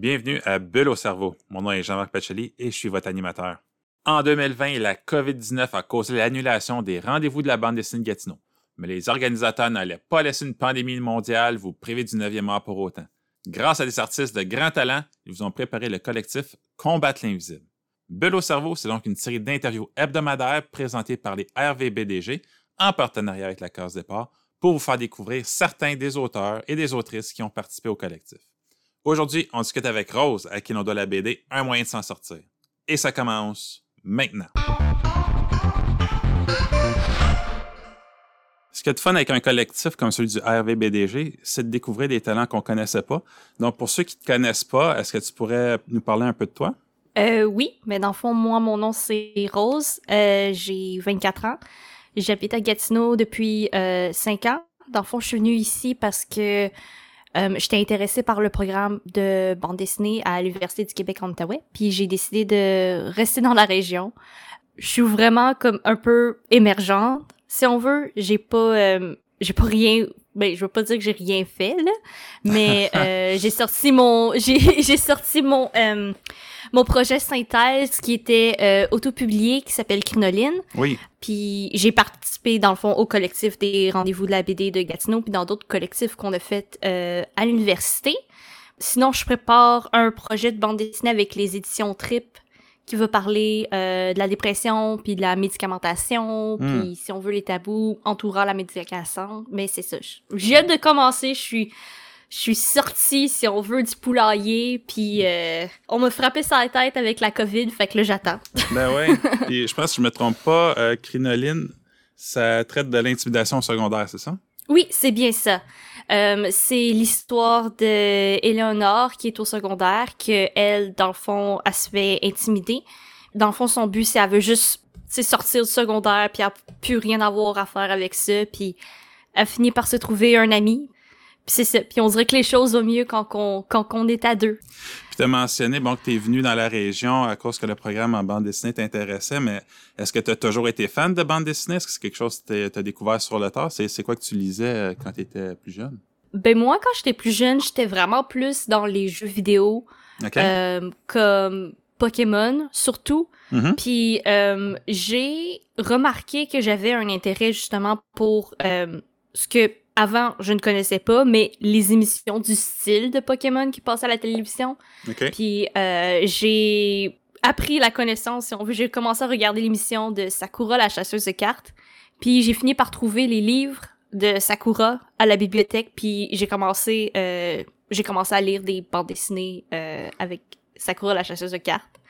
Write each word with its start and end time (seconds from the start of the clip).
Bienvenue 0.00 0.40
à 0.46 0.58
Bulle 0.58 0.88
au 0.88 0.96
cerveau. 0.96 1.36
Mon 1.50 1.60
nom 1.60 1.72
est 1.72 1.82
Jean-Marc 1.82 2.10
Pacheli 2.10 2.54
et 2.58 2.70
je 2.70 2.74
suis 2.74 2.88
votre 2.88 3.06
animateur. 3.06 3.58
En 4.06 4.22
2020, 4.22 4.78
la 4.78 4.94
COVID-19 4.94 5.68
a 5.74 5.82
causé 5.82 6.16
l'annulation 6.16 6.80
des 6.80 7.00
rendez-vous 7.00 7.42
de 7.42 7.48
la 7.48 7.58
bande 7.58 7.74
dessinée 7.74 8.02
de 8.02 8.06
Gatineau. 8.06 8.38
Mais 8.78 8.86
les 8.86 9.10
organisateurs 9.10 9.68
n'allaient 9.68 10.02
pas 10.08 10.22
laisser 10.22 10.46
une 10.46 10.54
pandémie 10.54 10.98
mondiale 11.00 11.58
vous 11.58 11.74
priver 11.74 12.02
du 12.02 12.16
9e 12.16 12.48
art 12.48 12.64
pour 12.64 12.78
autant. 12.78 13.06
Grâce 13.46 13.80
à 13.80 13.84
des 13.84 14.00
artistes 14.00 14.34
de 14.34 14.42
grand 14.42 14.70
talent, 14.70 15.04
ils 15.26 15.34
vous 15.34 15.42
ont 15.42 15.50
préparé 15.50 15.90
le 15.90 15.98
collectif 15.98 16.56
Combattre 16.78 17.26
l'invisible. 17.26 17.66
Bulle 18.08 18.36
au 18.36 18.40
cerveau, 18.40 18.76
c'est 18.76 18.88
donc 18.88 19.04
une 19.04 19.16
série 19.16 19.38
d'interviews 19.38 19.90
hebdomadaires 19.98 20.66
présentées 20.70 21.18
par 21.18 21.36
les 21.36 21.46
RVBDG 21.54 22.40
en 22.78 22.94
partenariat 22.94 23.44
avec 23.44 23.60
la 23.60 23.68
Case 23.68 23.92
Départ 23.92 24.32
pour 24.60 24.72
vous 24.72 24.78
faire 24.78 24.96
découvrir 24.96 25.44
certains 25.44 25.94
des 25.94 26.16
auteurs 26.16 26.62
et 26.66 26.74
des 26.74 26.94
autrices 26.94 27.34
qui 27.34 27.42
ont 27.42 27.50
participé 27.50 27.90
au 27.90 27.96
collectif. 27.96 28.49
Aujourd'hui, 29.02 29.48
on 29.54 29.62
discute 29.62 29.86
avec 29.86 30.10
Rose, 30.10 30.46
à 30.52 30.60
qui 30.60 30.74
l'on 30.74 30.82
doit 30.82 30.92
la 30.92 31.06
BD 31.06 31.42
Un 31.50 31.64
moyen 31.64 31.84
de 31.84 31.88
s'en 31.88 32.02
sortir. 32.02 32.36
Et 32.86 32.98
ça 32.98 33.12
commence 33.12 33.82
maintenant. 34.04 34.48
Ce 38.72 38.82
qui 38.82 38.90
est 38.90 39.00
fun 39.00 39.14
avec 39.14 39.30
un 39.30 39.40
collectif 39.40 39.96
comme 39.96 40.10
celui 40.10 40.28
du 40.28 40.38
RVBDG, 40.38 41.38
c'est 41.42 41.62
de 41.62 41.70
découvrir 41.70 42.10
des 42.10 42.20
talents 42.20 42.44
qu'on 42.44 42.60
connaissait 42.60 43.00
pas. 43.00 43.22
Donc, 43.58 43.78
pour 43.78 43.88
ceux 43.88 44.02
qui 44.02 44.18
te 44.18 44.24
connaissent 44.26 44.64
pas, 44.64 44.98
est-ce 45.00 45.14
que 45.14 45.18
tu 45.18 45.32
pourrais 45.32 45.78
nous 45.88 46.02
parler 46.02 46.26
un 46.26 46.34
peu 46.34 46.44
de 46.44 46.50
toi? 46.50 46.74
Euh, 47.16 47.44
oui, 47.44 47.78
mais 47.86 47.98
dans 47.98 48.08
le 48.08 48.14
fond, 48.14 48.34
moi, 48.34 48.60
mon 48.60 48.76
nom, 48.76 48.92
c'est 48.92 49.32
Rose. 49.50 49.98
Euh, 50.10 50.50
j'ai 50.52 50.98
24 50.98 51.44
ans. 51.46 51.58
J'habite 52.16 52.52
à 52.52 52.60
Gatineau 52.60 53.16
depuis 53.16 53.70
euh, 53.74 54.12
5 54.12 54.44
ans. 54.44 54.62
Dans 54.90 55.00
le 55.00 55.06
fond, 55.06 55.20
je 55.20 55.28
suis 55.28 55.38
venue 55.38 55.54
ici 55.54 55.94
parce 55.94 56.26
que 56.26 56.70
euh, 57.36 57.54
j'étais 57.58 57.78
intéressée 57.78 58.22
par 58.22 58.40
le 58.40 58.50
programme 58.50 59.00
de 59.14 59.54
bande 59.54 59.76
dessinée 59.76 60.20
à 60.24 60.42
l'Université 60.42 60.84
du 60.84 60.94
Québec 60.94 61.18
en 61.22 61.30
Outaouais, 61.30 61.60
puis 61.72 61.92
j'ai 61.92 62.06
décidé 62.06 62.44
de 62.44 63.10
rester 63.10 63.40
dans 63.40 63.54
la 63.54 63.64
région. 63.64 64.12
Je 64.76 64.88
suis 64.88 65.02
vraiment 65.02 65.54
comme 65.54 65.80
un 65.84 65.96
peu 65.96 66.38
émergente, 66.50 67.22
si 67.46 67.66
on 67.66 67.78
veut. 67.78 68.10
J'ai 68.16 68.38
pas, 68.38 68.76
euh, 68.76 69.14
j'ai 69.40 69.52
pas 69.52 69.64
rien. 69.64 70.06
Ben, 70.34 70.54
je 70.54 70.60
veux 70.60 70.68
pas 70.68 70.82
dire 70.82 70.96
que 70.96 71.02
j'ai 71.02 71.12
rien 71.12 71.44
fait 71.44 71.74
là, 71.74 71.90
mais 72.44 72.90
euh, 72.96 73.36
j'ai 73.38 73.50
sorti 73.50 73.90
mon, 73.90 74.32
j'ai 74.36 74.82
j'ai 74.82 74.96
sorti 74.96 75.42
mon 75.42 75.70
euh, 75.74 76.12
mon 76.72 76.84
projet 76.84 77.18
synthèse 77.18 78.00
qui 78.00 78.12
était 78.14 78.56
euh, 78.60 78.86
auto-publié, 78.90 79.62
qui 79.62 79.72
s'appelle 79.72 80.04
Crinoline. 80.04 80.60
Oui. 80.76 80.98
Puis 81.20 81.70
j'ai 81.74 81.92
participé, 81.92 82.58
dans 82.58 82.70
le 82.70 82.76
fond, 82.76 82.92
au 82.92 83.06
collectif 83.06 83.58
des 83.58 83.90
rendez-vous 83.90 84.26
de 84.26 84.30
la 84.30 84.42
BD 84.42 84.70
de 84.70 84.82
Gatineau, 84.82 85.20
puis 85.20 85.32
dans 85.32 85.44
d'autres 85.44 85.66
collectifs 85.66 86.14
qu'on 86.14 86.32
a 86.32 86.38
fait 86.38 86.78
euh, 86.84 87.22
à 87.36 87.44
l'université. 87.44 88.14
Sinon, 88.78 89.12
je 89.12 89.24
prépare 89.24 89.90
un 89.92 90.10
projet 90.10 90.52
de 90.52 90.58
bande 90.58 90.78
dessinée 90.78 91.10
avec 91.10 91.34
les 91.34 91.56
éditions 91.56 91.92
Trip 91.94 92.38
qui 92.90 92.96
va 92.96 93.06
parler 93.08 93.68
euh, 93.72 94.12
de 94.12 94.18
la 94.18 94.26
dépression, 94.26 94.98
puis 94.98 95.14
de 95.14 95.20
la 95.20 95.36
médicamentation, 95.36 96.56
Hmm. 96.58 96.80
puis 96.80 96.96
si 96.96 97.12
on 97.12 97.20
veut 97.20 97.30
les 97.32 97.42
tabous 97.42 97.98
entourant 98.04 98.44
la 98.44 98.52
médication. 98.54 99.44
Mais 99.50 99.66
c'est 99.68 99.82
ça. 99.82 99.96
je- 100.00 100.16
viens 100.36 100.62
de 100.64 100.76
commencer, 100.76 101.34
je 101.34 101.40
suis 101.40 101.72
je 102.32 102.38
suis 102.38 102.54
sortie, 102.54 103.28
si 103.28 103.48
on 103.48 103.60
veut, 103.60 103.82
du 103.82 103.96
poulailler, 103.96 104.78
puis 104.86 105.26
euh, 105.26 105.66
on 105.88 105.98
m'a 105.98 106.10
frappé 106.10 106.44
sur 106.44 106.56
la 106.56 106.68
tête 106.68 106.96
avec 106.96 107.18
la 107.18 107.32
COVID, 107.32 107.68
fait 107.70 107.88
que 107.88 107.98
là, 107.98 108.04
j'attends. 108.04 108.38
Ben 108.72 108.88
oui. 108.96 109.16
Puis 109.48 109.66
je 109.66 109.74
pense 109.74 109.90
que 109.90 109.96
je 109.96 110.00
me 110.02 110.10
trompe 110.12 110.36
pas, 110.44 110.74
euh, 110.78 110.94
crinoline, 110.94 111.68
ça 112.14 112.62
traite 112.64 112.88
de 112.88 112.98
l'intimidation 112.98 113.60
secondaire, 113.60 114.08
c'est 114.08 114.18
ça? 114.18 114.36
Oui, 114.68 114.86
c'est 114.90 115.10
bien 115.10 115.32
ça. 115.32 115.60
Euh, 116.10 116.48
c'est 116.50 116.74
l'histoire 116.74 117.70
de 117.70 118.44
Éléonore 118.44 119.12
qui 119.12 119.28
est 119.28 119.38
au 119.38 119.44
secondaire, 119.44 120.16
que 120.18 120.48
elle, 120.56 120.92
dans 120.94 121.06
le 121.06 121.12
fond, 121.12 121.60
elle 121.64 121.74
se 121.74 121.88
fait 121.88 122.18
intimider. 122.22 122.80
Dans 123.34 123.46
le 123.46 123.52
fond, 123.52 123.68
son 123.68 123.86
but, 123.86 124.04
c'est 124.04 124.18
elle 124.18 124.30
veut 124.30 124.40
juste 124.40 124.82
sortir 125.08 125.64
du 125.64 125.70
secondaire, 125.70 126.30
puis 126.32 126.42
elle 126.42 126.48
a 126.48 126.54
plus 126.80 126.98
rien 126.98 127.20
avoir 127.20 127.58
à 127.58 127.66
faire 127.66 127.90
avec 127.90 128.14
ça, 128.14 128.44
puis 128.52 128.76
elle 129.34 129.46
finit 129.46 129.70
par 129.70 129.86
se 129.86 129.96
trouver 129.96 130.36
un 130.36 130.50
ami. 130.50 130.88
Puis 131.50 131.64
c'est 131.64 131.78
ça. 131.78 131.80
Puis 131.80 132.00
on 132.00 132.08
dirait 132.08 132.26
que 132.26 132.36
les 132.36 132.44
choses 132.44 132.74
vont 132.74 132.84
mieux 132.84 133.04
quand 133.04 133.26
on, 133.34 133.64
quand 133.68 133.88
on 133.92 134.06
est 134.06 134.24
à 134.24 134.36
deux. 134.36 134.60
Puis 135.08 135.16
tu 135.16 135.22
as 135.22 135.26
mentionné 135.26 135.80
bon, 135.80 135.96
que 135.96 136.04
tu 136.04 136.14
es 136.14 136.18
venu 136.18 136.42
dans 136.42 136.54
la 136.54 136.68
région 136.68 137.24
à 137.24 137.34
cause 137.34 137.58
que 137.58 137.66
le 137.66 137.74
programme 137.74 138.14
en 138.14 138.22
bande 138.22 138.44
dessinée 138.44 138.72
t'intéressait, 138.72 139.40
mais 139.40 139.60
est-ce 139.98 140.12
que 140.12 140.20
tu 140.20 140.30
as 140.30 140.36
toujours 140.36 140.68
été 140.68 140.86
fan 140.86 141.12
de 141.12 141.24
bande 141.24 141.44
dessinée? 141.44 141.76
Est-ce 141.76 141.86
que 141.86 141.92
c'est 141.92 142.00
quelque 142.00 142.16
chose 142.16 142.40
que 142.46 142.68
tu 142.68 142.78
as 142.78 142.82
découvert 142.82 143.20
sur 143.20 143.40
le 143.40 143.50
tard? 143.50 143.72
C'est, 143.72 144.02
quoi 144.04 144.14
que 144.14 144.22
tu 144.22 144.36
lisais 144.36 144.64
euh, 144.64 144.94
quand 144.94 145.10
tu 145.10 145.22
étais 145.22 145.56
plus 145.56 145.72
jeune? 145.72 145.98
Ben 146.32 146.56
moi, 146.56 146.78
quand 146.80 146.90
j'étais 146.96 147.14
plus 147.14 147.36
jeune, 147.36 147.60
j'étais 147.60 147.86
vraiment 147.86 148.22
plus 148.22 148.68
dans 148.68 148.86
les 148.86 149.08
jeux 149.08 149.26
vidéo, 149.26 149.86
euh, 150.36 150.88
comme 151.08 151.72
Pokémon, 151.98 152.68
surtout. 152.70 153.28
Mhm. 153.50 153.74
Puis 153.74 154.20
euh, 154.28 154.76
j'ai 154.86 155.62
remarqué 155.78 156.46
que 156.46 156.60
j'avais 156.60 156.92
un 156.92 157.08
intérêt 157.08 157.52
justement 157.52 157.98
pour 158.14 158.54
euh, 158.62 159.00
ce 159.34 159.48
que 159.48 159.72
avant 160.00 160.34
je 160.40 160.54
ne 160.54 160.58
connaissais 160.58 160.98
pas, 160.98 161.26
mais 161.26 161.52
les 161.60 161.92
émissions 161.92 162.38
du 162.38 162.54
style 162.54 163.10
de 163.10 163.20
Pokémon 163.20 163.70
qui 163.70 163.82
passaient 163.82 164.06
à 164.06 164.08
la 164.08 164.16
télévision. 164.16 164.78
Puis 165.30 165.68
euh, 165.76 166.20
j'ai 166.24 167.20
appris 167.42 167.78
la 167.78 167.90
connaissance, 167.90 168.46
si 168.46 168.54
on 168.54 168.64
veut. 168.64 168.72
J'ai 168.72 168.88
commencé 168.88 169.22
à 169.22 169.26
regarder 169.26 169.60
l'émission 169.60 170.10
de 170.10 170.30
Sakura, 170.30 170.78
la 170.78 170.88
chasseuse 170.88 171.26
de 171.26 171.32
cartes. 171.32 171.74
Puis 172.18 172.40
j'ai 172.42 172.54
fini 172.54 172.74
par 172.74 172.90
trouver 172.90 173.26
les 173.26 173.42
livres 173.42 173.82
de 174.14 174.38
Sakura 174.38 175.00
à 175.18 175.26
la 175.26 175.36
bibliothèque. 175.36 175.92
Puis 175.94 176.30
j'ai 176.32 176.46
commencé, 176.46 177.10
euh, 177.14 177.62
j'ai 177.90 178.02
commencé 178.02 178.34
à 178.34 178.40
lire 178.40 178.62
des 178.62 178.82
bandes 178.90 179.08
dessinées 179.08 179.64
euh, 179.74 180.08
avec 180.18 180.40
Sakura, 180.76 181.12
la 181.12 181.24
chasseuse 181.24 181.52
de 181.52 181.58
cartes. 181.58 182.00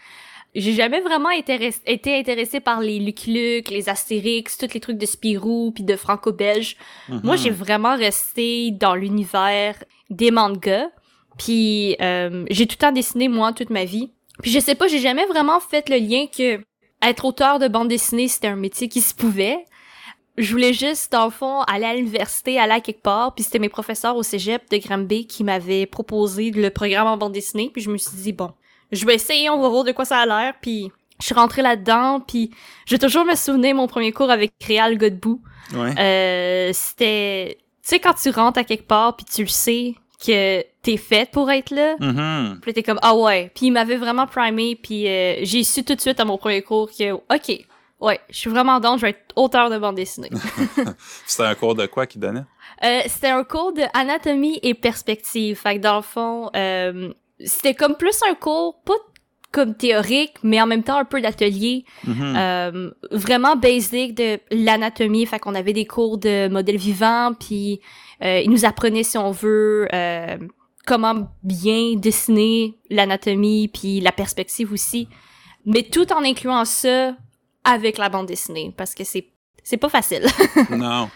J'ai 0.54 0.72
jamais 0.72 1.00
vraiment 1.00 1.28
intéress- 1.28 1.80
été 1.86 2.18
intéressée 2.18 2.60
par 2.60 2.80
les 2.80 2.98
Lucky 2.98 3.32
Luke, 3.32 3.70
les 3.70 3.88
Astérix, 3.88 4.58
tous 4.58 4.74
les 4.74 4.80
trucs 4.80 4.98
de 4.98 5.06
Spirou 5.06 5.70
puis 5.72 5.84
de 5.84 5.94
franco-belge. 5.96 6.76
Mhm. 7.08 7.20
Moi, 7.22 7.36
j'ai 7.36 7.50
vraiment 7.50 7.96
resté 7.96 8.72
dans 8.72 8.94
l'univers 8.94 9.76
des 10.10 10.30
mangas. 10.30 10.88
Puis 11.38 11.96
euh, 12.02 12.44
j'ai 12.50 12.66
tout 12.66 12.74
le 12.78 12.86
temps 12.86 12.92
dessiné 12.92 13.28
moi 13.28 13.52
toute 13.52 13.70
ma 13.70 13.84
vie. 13.84 14.10
Puis 14.42 14.50
je 14.50 14.58
sais 14.58 14.74
pas, 14.74 14.88
j'ai 14.88 14.98
jamais 14.98 15.24
vraiment 15.26 15.60
fait 15.60 15.88
le 15.88 15.96
lien 15.96 16.26
que 16.26 16.60
être 17.02 17.24
auteur 17.24 17.58
de 17.58 17.68
bande 17.68 17.88
dessinée 17.88 18.28
c'était 18.28 18.48
un 18.48 18.56
métier 18.56 18.88
qui 18.88 19.00
se 19.00 19.14
pouvait. 19.14 19.64
Je 20.36 20.50
voulais 20.52 20.72
juste 20.72 21.12
dans 21.12 21.24
le 21.24 21.30
fond 21.30 21.60
aller 21.62 21.84
à 21.84 21.94
l'université, 21.94 22.58
aller 22.58 22.72
à 22.72 22.80
quelque 22.80 23.02
part, 23.02 23.34
puis 23.34 23.44
c'était 23.44 23.58
mes 23.58 23.68
professeurs 23.68 24.16
au 24.16 24.22
cégep 24.22 24.68
de 24.70 24.76
Granby 24.78 25.26
qui 25.26 25.44
m'avaient 25.44 25.86
proposé 25.86 26.50
le 26.50 26.70
programme 26.70 27.06
en 27.06 27.16
bande 27.16 27.32
dessinée, 27.32 27.70
puis 27.72 27.82
je 27.82 27.90
me 27.90 27.96
suis 27.98 28.16
dit 28.16 28.32
bon, 28.32 28.50
je 28.92 29.04
vais 29.06 29.14
essayer, 29.14 29.50
on 29.50 29.60
va 29.60 29.68
voir 29.68 29.84
de 29.84 29.92
quoi 29.92 30.04
ça 30.04 30.18
a 30.18 30.26
l'air, 30.26 30.54
puis 30.60 30.90
je 31.20 31.26
suis 31.26 31.34
rentrée 31.34 31.62
là-dedans, 31.62 32.20
puis 32.20 32.50
je 32.86 32.94
vais 32.94 32.98
toujours 32.98 33.24
me 33.24 33.34
souvenir 33.34 33.74
mon 33.74 33.86
premier 33.86 34.12
cours 34.12 34.30
avec 34.30 34.52
Réal 34.66 34.96
Godbout. 34.98 35.40
Ouais. 35.74 35.94
Euh, 35.98 36.70
c'était 36.72 37.58
tu 37.82 37.88
sais 37.90 37.98
quand 38.00 38.14
tu 38.14 38.30
rentres 38.30 38.58
à 38.58 38.64
quelque 38.64 38.86
part 38.86 39.16
puis 39.16 39.24
tu 39.24 39.42
le 39.42 39.48
sais 39.48 39.94
que 40.24 40.62
t'es 40.82 40.96
faite 40.96 41.30
pour 41.30 41.50
être 41.50 41.70
là 41.70 41.94
Mhm. 42.00 42.58
puis 42.60 42.70
là, 42.70 42.74
t'es 42.74 42.82
comme 42.82 42.98
ah 43.02 43.14
ouais 43.14 43.50
puis 43.54 43.66
il 43.66 43.70
m'avait 43.70 43.96
vraiment 43.96 44.26
primé 44.26 44.76
puis 44.76 45.06
euh, 45.08 45.36
j'ai 45.42 45.62
su 45.64 45.82
tout 45.84 45.94
de 45.94 46.00
suite 46.00 46.18
à 46.20 46.24
mon 46.24 46.36
premier 46.38 46.62
cours 46.62 46.90
que 46.90 47.12
ok 47.12 47.64
ouais 48.00 48.20
je 48.30 48.36
suis 48.36 48.50
vraiment 48.50 48.80
dans 48.80 48.96
je 48.96 49.02
vais 49.02 49.10
être 49.10 49.32
auteur 49.36 49.70
de 49.70 49.78
bande 49.78 49.94
dessinée 49.96 50.28
C'était 51.26 51.44
un 51.44 51.54
cours 51.54 51.74
de 51.74 51.86
quoi 51.86 52.06
qui 52.06 52.18
donnait? 52.18 52.44
euh, 52.84 53.00
c'était 53.06 53.28
un 53.30 53.44
cours 53.44 53.72
de 53.72 53.82
anatomie 53.94 54.58
et 54.62 54.74
perspective 54.74 55.56
fait 55.58 55.76
que 55.76 55.80
dans 55.82 55.96
le 55.96 56.02
fond 56.02 56.50
euh, 56.56 57.12
c'était 57.44 57.74
comme 57.74 57.96
plus 57.96 58.18
un 58.30 58.34
cours 58.34 58.80
pas 58.84 58.94
comme 59.52 59.74
théorique 59.74 60.34
mais 60.44 60.60
en 60.60 60.66
même 60.66 60.82
temps 60.84 60.96
un 60.98 61.04
peu 61.04 61.20
d'atelier 61.20 61.84
Mhm. 62.06 62.34
euh, 62.36 62.90
vraiment 63.10 63.56
basic 63.56 64.14
de 64.14 64.38
l'anatomie. 64.50 65.26
Fait 65.26 65.38
qu'on 65.38 65.54
avait 65.54 65.72
des 65.72 65.86
cours 65.86 66.18
de 66.18 66.48
modèles 66.48 66.76
vivants, 66.76 67.32
puis 67.38 67.80
euh, 68.22 68.40
ils 68.44 68.50
nous 68.50 68.64
apprenaient, 68.64 69.02
si 69.02 69.18
on 69.18 69.30
veut, 69.32 69.88
euh, 69.92 70.36
comment 70.86 71.28
bien 71.42 71.94
dessiner 71.96 72.76
l'anatomie, 72.90 73.68
puis 73.68 74.00
la 74.00 74.12
perspective 74.12 74.72
aussi. 74.72 75.08
Mais 75.66 75.82
tout 75.82 76.12
en 76.12 76.22
incluant 76.24 76.64
ça 76.64 77.14
avec 77.64 77.98
la 77.98 78.08
bande 78.08 78.26
dessinée, 78.26 78.72
parce 78.76 78.94
que 78.94 79.04
c'est 79.04 79.26
c'est 79.62 79.76
pas 79.78 79.88
facile. 79.88 80.24
non. 80.70 81.10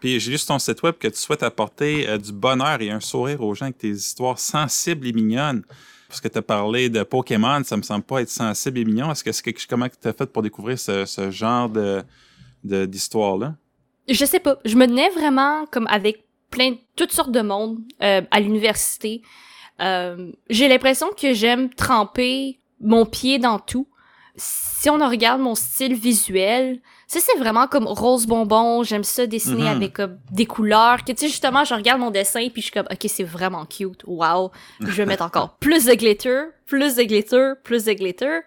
Puis 0.00 0.18
j'ai 0.18 0.32
lu 0.32 0.38
sur 0.38 0.48
ton 0.48 0.58
site 0.58 0.82
web 0.82 0.94
que 0.98 1.08
tu 1.08 1.18
souhaites 1.18 1.42
apporter 1.42 2.08
euh, 2.08 2.18
du 2.18 2.32
bonheur 2.32 2.80
et 2.80 2.90
un 2.90 3.00
sourire 3.00 3.42
aux 3.42 3.54
gens 3.54 3.66
avec 3.66 3.78
tes 3.78 3.90
histoires 3.90 4.38
sensibles 4.38 5.06
et 5.06 5.12
mignonnes. 5.12 5.62
Parce 6.08 6.20
que 6.20 6.28
tu 6.28 6.42
parlé 6.42 6.88
de 6.88 7.04
Pokémon, 7.04 7.62
ça 7.62 7.76
me 7.76 7.82
semble 7.82 8.02
pas 8.02 8.20
être 8.20 8.30
sensible 8.30 8.78
et 8.78 8.84
mignon. 8.84 9.12
Est-ce 9.12 9.22
que 9.22 9.30
c'est 9.30 9.42
quelque 9.42 9.64
comment 9.68 9.86
tu 9.88 10.08
as 10.08 10.12
fait 10.12 10.26
pour 10.26 10.42
découvrir 10.42 10.76
ce, 10.76 11.30
genre 11.30 11.68
de 11.68 12.02
de- 12.64 12.84
d'histoire-là? 12.84 13.54
je 14.08 14.24
sais 14.24 14.40
pas, 14.40 14.58
je 14.64 14.74
me 14.74 14.86
tenais 14.86 15.08
vraiment 15.10 15.66
comme 15.66 15.86
avec 15.86 16.24
plein 16.50 16.74
toutes 16.96 17.12
sortes 17.12 17.30
de 17.30 17.42
monde 17.42 17.78
euh, 18.02 18.22
à 18.30 18.40
l'université. 18.40 19.22
Euh, 19.80 20.32
j'ai 20.48 20.66
l'impression 20.66 21.08
que 21.16 21.32
j'aime 21.32 21.70
tremper 21.70 22.58
mon 22.80 23.06
pied 23.06 23.38
dans 23.38 23.58
tout. 23.58 23.86
si 24.36 24.90
on 24.90 24.98
regarde 25.08 25.40
mon 25.40 25.54
style 25.54 25.94
visuel, 25.94 26.80
ça 27.12 27.18
c'est 27.18 27.38
vraiment 27.38 27.66
comme 27.66 27.88
rose 27.88 28.24
bonbon, 28.24 28.84
j'aime 28.84 29.02
ça 29.02 29.26
dessiner 29.26 29.62
Mhm. 29.62 29.66
avec 29.66 29.92
comme 29.94 30.18
des 30.30 30.46
couleurs 30.46 31.02
que 31.04 31.10
tu 31.10 31.18
sais 31.18 31.28
justement 31.28 31.64
je 31.64 31.74
regarde 31.74 31.98
mon 31.98 32.12
dessin 32.12 32.48
puis 32.50 32.62
je 32.62 32.66
suis 32.66 32.70
comme 32.70 32.86
OK, 32.88 33.04
c'est 33.08 33.24
vraiment 33.24 33.66
cute. 33.66 34.04
Wow. 34.06 34.52
Je 34.78 34.92
vais 34.92 35.06
mettre 35.06 35.24
encore 35.24 35.56
plus 35.60 35.86
de 35.86 35.94
glitter, 35.94 36.42
plus 36.66 36.94
de 36.94 37.02
glitter, 37.02 37.54
plus 37.64 37.86
de 37.86 37.94
glitter. 37.94 38.38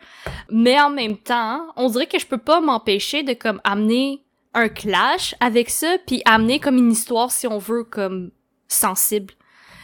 Mais 0.50 0.80
en 0.80 0.90
même 0.90 1.18
temps, 1.18 1.60
on 1.76 1.90
dirait 1.90 2.08
que 2.08 2.18
je 2.18 2.26
peux 2.26 2.38
pas 2.38 2.62
m'empêcher 2.62 3.22
de 3.24 3.34
comme 3.34 3.60
amener 3.66 4.24
un 4.54 4.70
clash 4.70 5.36
avec 5.42 5.70
ça 5.70 5.98
puis 6.08 6.22
amener 6.24 6.62
comme 6.62 6.78
une 6.78 6.92
histoire 6.94 7.32
si 7.32 7.48
on 7.48 7.58
veut 7.58 7.84
comme 7.84 8.32
sensible. 8.70 9.34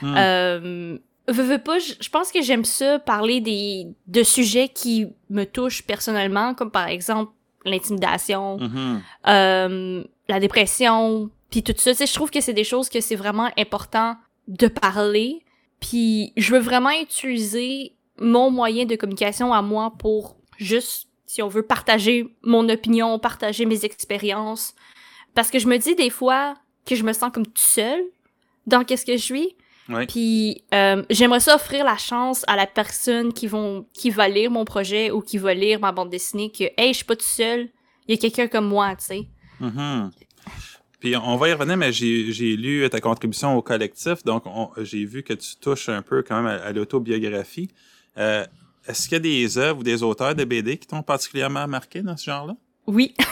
Hmm. 0.02 0.16
Euh, 0.18 0.98
veux, 1.28 1.44
veux 1.44 1.58
pas, 1.58 1.80
je 1.80 2.10
pense 2.10 2.31
que 2.31 2.42
j'aime 2.42 2.64
ça 2.64 2.98
parler 2.98 3.42
des 3.42 3.88
de 4.08 4.24
sujets 4.24 4.70
qui 4.70 5.08
me 5.30 5.44
touchent 5.44 5.81
personnellement, 5.84 6.54
comme 6.54 6.72
par 6.72 6.88
exemple 6.88 7.34
l'intimidation, 7.66 8.58
Mhm. 8.58 9.02
euh, 9.28 10.04
la 10.28 10.40
dépression, 10.40 11.30
puis 11.50 11.64
tout 11.64 11.74
ça. 11.78 11.92
Tu 11.92 11.98
sais, 11.98 12.08
je 12.08 12.14
trouve 12.14 12.30
que 12.32 12.42
c'est 12.42 12.54
des 12.54 12.64
choses 12.64 12.90
que 12.90 13.02
c'est 13.02 13.16
vraiment 13.16 13.50
important 13.58 14.16
de 14.48 14.68
parler. 14.68 15.44
Puis 15.80 16.34
je 16.38 16.54
veux 16.54 16.60
vraiment 16.60 16.92
utiliser 16.92 17.94
mon 18.20 18.52
moyen 18.52 18.86
de 18.86 18.96
communication 18.96 19.54
à 19.54 19.62
moi 19.62 19.94
pour 19.98 20.36
juste, 20.58 21.08
si 21.26 21.42
on 21.42 21.48
veut, 21.48 21.64
partager 21.64 22.28
mon 22.44 22.68
opinion, 22.70 23.18
partager 23.20 23.66
mes 23.66 23.86
expériences. 23.86 24.74
Parce 25.36 25.50
que 25.50 25.60
je 25.60 25.68
me 25.68 25.78
dis 25.78 25.96
des 25.96 26.10
fois 26.10 26.56
que 26.86 26.96
je 26.96 27.04
me 27.04 27.14
sens 27.14 27.32
comme 27.32 27.46
toute 27.46 27.58
seule 27.60 28.02
dans 28.68 28.84
qu'est-ce 28.84 29.06
que 29.06 29.14
je 29.16 29.24
suis. 29.24 29.56
Ouais. 29.90 30.06
Puis 30.06 30.64
euh, 30.74 31.04
j'aimerais 31.10 31.40
ça 31.40 31.56
offrir 31.56 31.84
la 31.84 31.98
chance 31.98 32.44
à 32.48 32.56
la 32.56 32.68
personne 32.68 33.34
qui 33.34 33.48
vont 33.48 33.86
qui 33.94 34.10
va 34.12 34.28
lire 34.30 34.52
mon 34.52 34.64
projet 34.64 35.10
ou 35.12 35.22
qui 35.22 35.38
va 35.40 35.54
lire 35.54 35.80
ma 35.80 35.92
bande 35.92 36.10
dessinée 36.12 36.52
que 36.52 36.66
hey, 36.78 36.90
je 36.94 36.98
suis 36.98 37.06
pas 37.06 37.16
toute 37.16 37.26
seule, 37.28 37.70
il 38.08 38.16
y 38.16 38.18
a 38.18 38.22
quelqu'un 38.22 38.48
comme 38.48 38.68
moi, 38.68 38.96
tu 38.96 39.06
sais. 39.06 39.28
Mhm. 39.60 40.12
Puis 41.00 41.16
on 41.18 41.38
va 41.38 41.50
y 41.50 41.54
revenir, 41.54 41.76
mais 41.78 41.92
j'ai 41.92 42.32
j'ai 42.32 42.56
lu 42.56 42.88
ta 42.90 43.00
contribution 43.02 43.56
au 43.58 43.62
collectif, 43.62 44.24
donc 44.24 44.44
on- 44.46 44.70
j'ai 44.84 45.06
vu 45.06 45.24
que 45.24 45.34
tu 45.34 45.56
touches 45.60 45.90
un 45.90 46.02
peu 46.02 46.22
quand 46.24 46.36
même 46.42 46.48
à, 46.48 46.66
à 46.66 46.72
l'autobiographie. 46.72 47.70
Euh, 48.18 48.46
Est-ce 48.88 49.04
qu'il 49.08 49.14
y 49.14 49.16
a 49.16 49.20
des 49.20 49.58
œuvres 49.58 49.80
ou 49.80 49.84
des 49.84 50.04
auteurs 50.04 50.36
de 50.36 50.44
BD 50.44 50.78
qui 50.78 50.88
t'ont 50.88 51.04
particulièrement 51.04 51.68
marqué 51.68 52.02
dans 52.02 52.16
ce 52.18 52.26
genre-là? 52.26 52.56
Oui. 52.88 53.14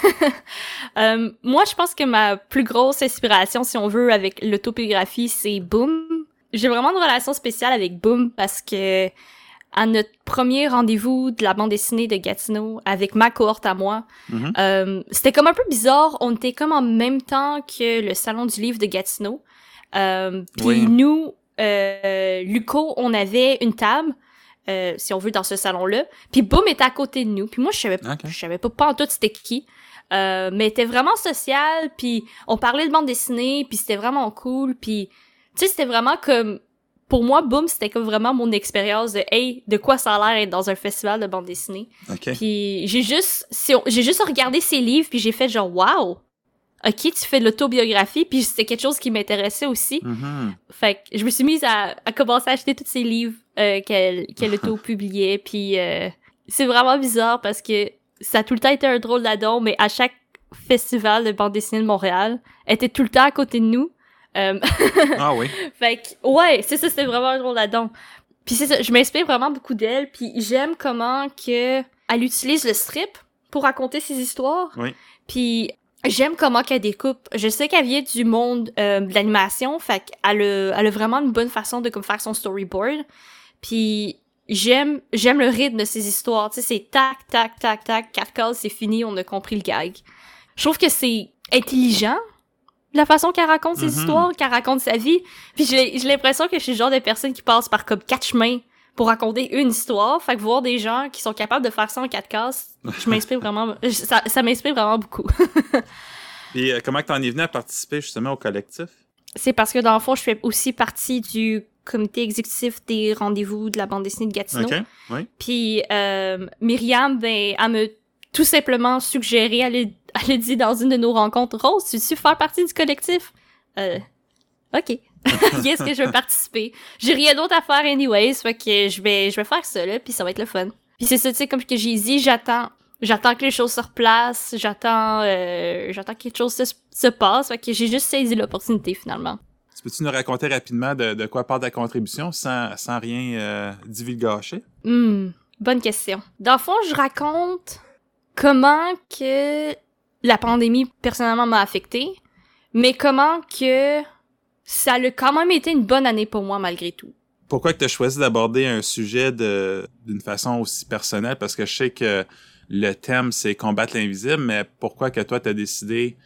Euh, 0.98 1.30
moi, 1.44 1.64
je 1.70 1.76
pense 1.76 1.94
que 1.94 2.04
ma 2.04 2.38
plus 2.38 2.64
grosse 2.64 3.04
inspiration, 3.04 3.64
si 3.64 3.78
on 3.78 3.88
veut, 3.88 4.12
avec 4.12 4.44
l'autobiographie, 4.44 5.30
c'est 5.30 5.60
Boom. 5.60 6.07
J'ai 6.54 6.68
vraiment 6.68 6.92
une 6.92 6.98
relation 7.02 7.34
spéciale 7.34 7.74
avec 7.74 8.00
Boom 8.00 8.32
parce 8.32 8.62
que 8.62 9.10
à 9.74 9.86
notre 9.86 10.10
premier 10.26 10.68
rendez-vous 10.70 11.32
de 11.32 11.44
la 11.44 11.54
bande 11.54 11.70
dessinée 11.70 12.08
de 12.08 12.16
Gatineau 12.16 12.80
avec 12.86 13.16
ma 13.16 13.30
cohorte 13.32 13.66
à 13.66 13.74
moi, 13.74 14.06
Mhm. 14.30 14.54
euh, 14.58 15.04
c'était 15.12 15.32
comme 15.34 15.48
un 15.48 15.54
peu 15.54 15.64
bizarre. 15.70 16.18
On 16.22 16.34
était 16.36 16.54
comme 16.54 16.72
en 16.72 16.82
même 16.82 17.22
temps 17.22 17.62
que 17.62 18.02
le 18.02 18.14
salon 18.14 18.46
du 18.46 18.62
livre 18.62 18.80
de 18.80 18.86
Gatineau. 18.86 19.44
Euh, 19.96 20.44
Puis 20.58 20.66
Oui. 20.66 20.86
nous, 20.88 21.34
euh, 21.60 22.44
Luco, 22.44 22.94
on 22.98 23.14
avait 23.14 23.58
une 23.62 23.74
table, 23.76 24.14
euh, 24.70 24.94
si 24.98 25.14
on 25.14 25.18
veut, 25.18 25.32
dans 25.32 25.44
ce 25.44 25.56
salon-là. 25.58 26.06
Puis 26.32 26.42
Boom 26.44 26.64
était 26.68 26.84
à 26.84 26.90
côté 26.90 27.26
de 27.26 27.30
nous. 27.30 27.48
Puis 27.48 27.62
moi, 27.62 27.72
je 27.74 27.80
savais, 27.80 28.00
Ok. 28.06 28.22
je 28.26 28.38
savais 28.40 28.58
pas, 28.58 28.70
pas 28.70 28.88
en 28.88 28.94
tout 28.94 29.06
c'était 29.10 29.30
qui. 29.30 29.66
Euh, 30.14 30.50
mais 30.54 30.68
était 30.68 30.86
vraiment 30.86 31.16
social. 31.18 31.92
Puis 31.98 32.24
on 32.48 32.58
parlait 32.58 32.88
de 32.88 32.92
bande 32.92 33.06
dessinée. 33.06 33.66
Puis 33.68 33.78
c'était 33.78 33.98
vraiment 33.98 34.32
cool. 34.32 34.76
Puis 34.76 35.10
tu 35.58 35.66
sais, 35.66 35.68
c'était 35.68 35.86
vraiment 35.86 36.16
comme 36.22 36.60
pour 37.08 37.24
moi, 37.24 37.42
Boom, 37.42 37.68
c'était 37.68 37.90
comme 37.90 38.04
vraiment 38.04 38.34
mon 38.34 38.52
expérience 38.52 39.14
de 39.14 39.24
hey, 39.32 39.64
de 39.68 39.78
quoi 39.78 39.98
ça 39.98 40.16
a 40.16 40.34
l'air 40.34 40.44
être 40.44 40.50
dans 40.50 40.70
un 40.70 40.76
festival 40.76 41.20
de 41.22 41.28
bande 41.28 41.46
dessinée. 41.46 41.88
Puis 42.34 42.86
j'ai 42.88 43.02
juste 43.02 43.48
j'ai 43.86 44.04
juste 44.04 44.22
regardé 44.24 44.60
ses 44.62 44.80
livres 44.80 45.08
puis 45.10 45.20
j'ai 45.20 45.32
fait 45.32 45.48
genre 45.48 45.74
wow. 45.74 46.18
OK, 46.86 46.96
tu 46.96 47.26
fais 47.26 47.40
de 47.40 47.46
l'autobiographie 47.46 48.26
puis 48.26 48.44
c'était 48.44 48.66
quelque 48.66 48.82
chose 48.82 49.00
qui 49.00 49.10
m'intéressait 49.10 49.66
aussi. 49.66 50.00
Mhm. 50.04 50.56
Fait 50.70 50.96
que 50.96 51.18
je 51.18 51.24
me 51.24 51.30
suis 51.30 51.44
mise 51.44 51.64
à, 51.64 51.96
à 52.06 52.12
commencer 52.12 52.50
à 52.50 52.54
acheter 52.54 52.76
tous 52.76 52.86
ses 52.86 53.04
livres 53.04 53.36
euh, 53.58 53.82
qu'elle 53.86 54.28
qu'elle 54.36 54.54
auto-publiait 54.64 55.38
puis 55.38 55.80
euh, 55.80 56.10
c'est 56.48 56.66
vraiment 56.66 56.98
bizarre 56.98 57.42
parce 57.42 57.62
que 57.62 57.90
ça 58.20 58.40
a 58.40 58.44
tout 58.44 58.54
le 58.54 58.60
temps 58.60 58.70
été 58.70 58.86
un 58.86 59.00
drôle 59.00 59.24
d'adon 59.24 59.62
mais 59.62 59.76
à 59.80 59.88
chaque 59.88 60.14
festival 60.54 61.24
de 61.24 61.32
bande 61.32 61.54
dessinée 61.54 61.82
de 61.82 61.88
Montréal, 61.88 62.40
elle 62.66 62.76
était 62.76 62.90
tout 62.90 63.04
le 63.04 63.10
temps 63.10 63.24
à 63.24 63.32
côté 63.32 63.60
de 63.60 63.66
nous. 63.66 63.92
Euh, 64.38 64.60
Ah 65.18 65.34
oui. 65.34 65.50
fait 65.80 65.98
que, 65.98 66.28
ouais, 66.28 66.62
c'est 66.66 66.78
ça, 66.78 66.90
c'était 66.90 67.06
vraiment 67.06 67.30
un 67.30 67.40
drôle 67.40 67.56
là-dedans. 67.56 67.90
Puis 68.46 68.56
c'est 68.56 68.68
ça, 68.68 68.82
je 68.82 68.92
m'inspire 68.92 69.26
vraiment 69.26 69.52
beaucoup 69.52 69.74
d'elle, 69.74 70.10
puis 70.10 70.32
j'aime 70.38 70.76
comment 70.78 71.28
que 71.30 71.82
elle 71.82 72.24
utilise 72.24 72.64
le 72.66 72.74
strip 72.74 73.18
pour 73.52 73.64
raconter 73.64 74.00
ses 74.00 74.16
histoires. 74.16 74.70
Oui. 74.78 74.94
Puis 75.28 75.72
j'aime 76.06 76.36
comment 76.36 76.64
qu'elle 76.64 76.80
découpe. 76.80 77.28
Je 77.36 77.50
sais 77.50 77.68
qu'elle 77.68 77.86
vient 77.86 78.02
du 78.02 78.24
monde 78.24 78.72
euh, 78.80 79.02
de 79.02 79.14
l'animation, 79.14 79.80
fait 79.80 80.02
qu'elle 80.06 80.42
a, 80.42 80.80
elle 80.80 80.88
a 80.88 80.90
vraiment 80.90 81.18
une 81.20 81.32
bonne 81.32 81.50
façon 81.50 81.82
de 81.82 81.90
comme 81.90 82.04
faire 82.04 82.22
son 82.22 82.34
storyboard. 82.34 83.04
Puis 83.62 84.18
j'aime 84.48 85.02
j'aime 85.12 85.40
le 85.40 85.50
rythme 85.50 85.78
de 85.78 85.86
ses 85.86 86.08
histoires. 86.08 86.50
Tu 86.50 86.62
sais, 86.62 86.68
c'est 86.68 86.90
tac, 86.90 87.18
tac, 87.30 87.60
tac, 87.60 87.84
tac, 87.84 88.12
quatre 88.14 88.32
cases, 88.32 88.60
c'est 88.60 88.70
fini, 88.70 89.04
on 89.04 89.18
a 89.18 89.24
compris 89.24 89.56
le 89.56 89.62
gag. 89.62 89.96
Je 90.56 90.64
trouve 90.64 90.78
que 90.78 90.90
c'est 90.90 91.30
intelligent, 91.52 92.18
la 92.98 93.06
façon 93.06 93.32
qu'elle 93.32 93.46
raconte 93.48 93.78
ses 93.78 93.86
Mhm. 93.86 93.92
histoires, 93.92 94.32
qu'elle 94.36 94.50
raconte 94.52 94.82
sa 94.82 94.98
vie. 94.98 95.20
Puis 95.56 95.66
j'ai 95.66 95.98
l'impression 96.00 96.48
que 96.48 96.58
je 96.58 96.64
suis 96.64 96.72
le 96.74 96.78
genre 96.78 96.92
de 96.92 97.00
personne 97.00 97.34
qui 97.34 97.42
passe 97.42 97.70
par 97.70 97.86
comme 97.86 98.00
quatre 98.00 98.26
chemins 98.26 98.60
pour 98.96 99.08
raconter 99.08 99.56
une 99.60 99.70
histoire. 99.70 100.22
Fait 100.22 100.36
que 100.36 100.42
voir 100.42 100.62
des 100.62 100.80
gens 100.80 101.08
qui 101.12 101.22
sont 101.22 101.34
capables 101.34 101.64
de 101.64 101.70
faire 101.72 101.90
ça 101.90 102.02
en 102.02 102.08
quatre 102.08 102.28
cases, 102.28 102.70
je 103.00 103.10
m'inspire 103.10 103.40
vraiment, 103.40 103.76
ça, 103.92 104.22
ça 104.26 104.42
m'inspire 104.44 104.74
vraiment 104.74 104.98
beaucoup. 104.98 105.24
Puis 106.52 106.72
euh, 106.72 106.80
comment 106.84 107.02
tu 107.02 107.12
en 107.12 107.22
es 107.22 107.30
venu 107.30 107.42
à 107.42 107.48
participer 107.48 108.02
justement 108.02 108.32
au 108.32 108.38
collectif? 108.38 108.88
C'est 109.36 109.54
parce 109.54 109.72
que 109.74 109.80
dans 109.80 109.94
le 109.94 110.00
fond, 110.00 110.16
je 110.16 110.22
fais 110.24 110.40
aussi 110.44 110.74
partie 110.74 111.22
du 111.22 111.64
comité 111.86 112.24
exécutif 112.24 112.84
des 112.86 113.14
rendez-vous 113.14 113.70
de 113.70 113.78
la 113.78 113.86
bande 113.86 114.04
dessinée 114.04 114.28
de 114.28 114.34
Gatineau. 114.34 114.68
Oui. 115.10 115.28
Puis 115.40 115.84
euh, 115.92 116.48
Myriam, 116.60 117.20
ben, 117.20 117.56
elle 117.58 117.72
me 117.72 117.88
tout 118.38 118.44
simplement 118.44 119.00
suggéré, 119.00 119.58
elle, 119.58 119.94
elle 120.14 120.38
dit 120.38 120.56
dans 120.56 120.76
une 120.76 120.90
de 120.90 120.98
nos 120.98 121.12
rencontres, 121.12 121.58
Rose, 121.58 121.86
tu 121.90 121.98
veux 121.98 122.16
faire 122.16 122.38
partie 122.38 122.64
du 122.64 122.72
collectif? 122.72 123.34
Euh, 123.80 123.98
ok. 124.76 125.00
yes 125.64 125.80
que 125.80 125.92
je 125.96 126.04
vais 126.04 126.12
participer. 126.12 126.72
J'ai 127.00 127.16
rien 127.16 127.34
d'autre 127.34 127.56
à 127.58 127.64
faire 127.64 127.92
anyways, 127.92 128.36
fait 128.36 128.54
que 128.54 128.90
je 128.90 129.02
vais, 129.02 129.32
je 129.32 129.38
vais 129.38 129.44
faire 129.44 129.66
ça, 129.66 129.84
là, 129.88 129.98
puis 129.98 130.14
ça 130.14 130.24
va 130.24 130.30
être 130.30 130.38
le 130.38 130.46
fun. 130.46 130.68
Puis 131.00 131.08
c'est 131.08 131.18
ça, 131.18 131.32
tu 131.32 131.38
sais, 131.38 131.48
comme 131.48 131.64
que 131.64 131.76
j'ai 131.76 131.96
dit, 131.96 132.20
j'attends, 132.20 132.70
j'attends 133.02 133.34
que 133.34 133.42
les 133.44 133.50
choses 133.50 133.72
se 133.72 133.82
replacent, 133.82 134.54
j'attends, 134.56 135.22
euh, 135.24 135.88
j'attends 135.90 136.14
que 136.14 136.20
quelque 136.20 136.38
chose 136.38 136.54
se, 136.54 136.76
se 136.92 137.08
passe, 137.08 137.48
fait 137.48 137.58
que 137.58 137.74
j'ai 137.74 137.88
juste 137.88 138.06
saisi 138.06 138.36
l'opportunité, 138.36 138.94
finalement. 138.94 139.40
Tu 139.76 139.82
Peux-tu 139.82 140.04
nous 140.04 140.12
raconter 140.12 140.48
rapidement 140.48 140.94
de, 140.94 141.16
de 141.16 141.26
quoi 141.26 141.44
part 141.44 141.60
ta 141.60 141.72
contribution 141.72 142.32
sans, 142.32 142.78
sans 142.78 143.00
rien 143.00 143.40
euh, 143.40 143.74
divulgacher? 143.88 144.64
Hmm, 144.84 145.30
bonne 145.60 145.82
question. 145.82 146.22
Dans 146.40 146.54
le 146.54 146.60
fond, 146.60 146.76
je 146.88 146.94
raconte 146.94 147.82
comment 148.38 148.94
que 149.10 149.74
la 150.24 150.38
pandémie 150.38 150.86
personnellement 151.02 151.48
m'a 151.48 151.62
affecté, 151.62 152.08
mais 152.74 152.94
comment 152.94 153.42
que 153.42 154.02
ça 154.64 154.94
a 154.94 155.12
quand 155.12 155.34
même 155.34 155.52
été 155.52 155.72
une 155.72 155.84
bonne 155.84 156.06
année 156.06 156.26
pour 156.26 156.44
moi 156.44 156.60
malgré 156.60 156.92
tout. 156.92 157.14
Pourquoi 157.50 157.74
que 157.74 157.80
tu 157.80 157.86
as 157.86 157.90
choisi 157.90 158.20
d'aborder 158.20 158.66
un 158.66 158.82
sujet 158.82 159.32
d'une 159.32 160.22
façon 160.24 160.60
aussi 160.60 160.86
personnelle? 160.86 161.38
Parce 161.38 161.56
que 161.56 161.66
je 161.66 161.76
sais 161.76 161.90
que 161.90 162.26
le 162.70 162.94
thème, 162.94 163.32
c'est 163.32 163.56
combattre 163.56 163.96
l'invisible, 163.96 164.44
mais 164.44 164.66
pourquoi 164.80 165.10
que 165.10 165.22
toi, 165.22 165.40
tu 165.40 165.50
as 165.50 165.54
décidé 165.54 166.18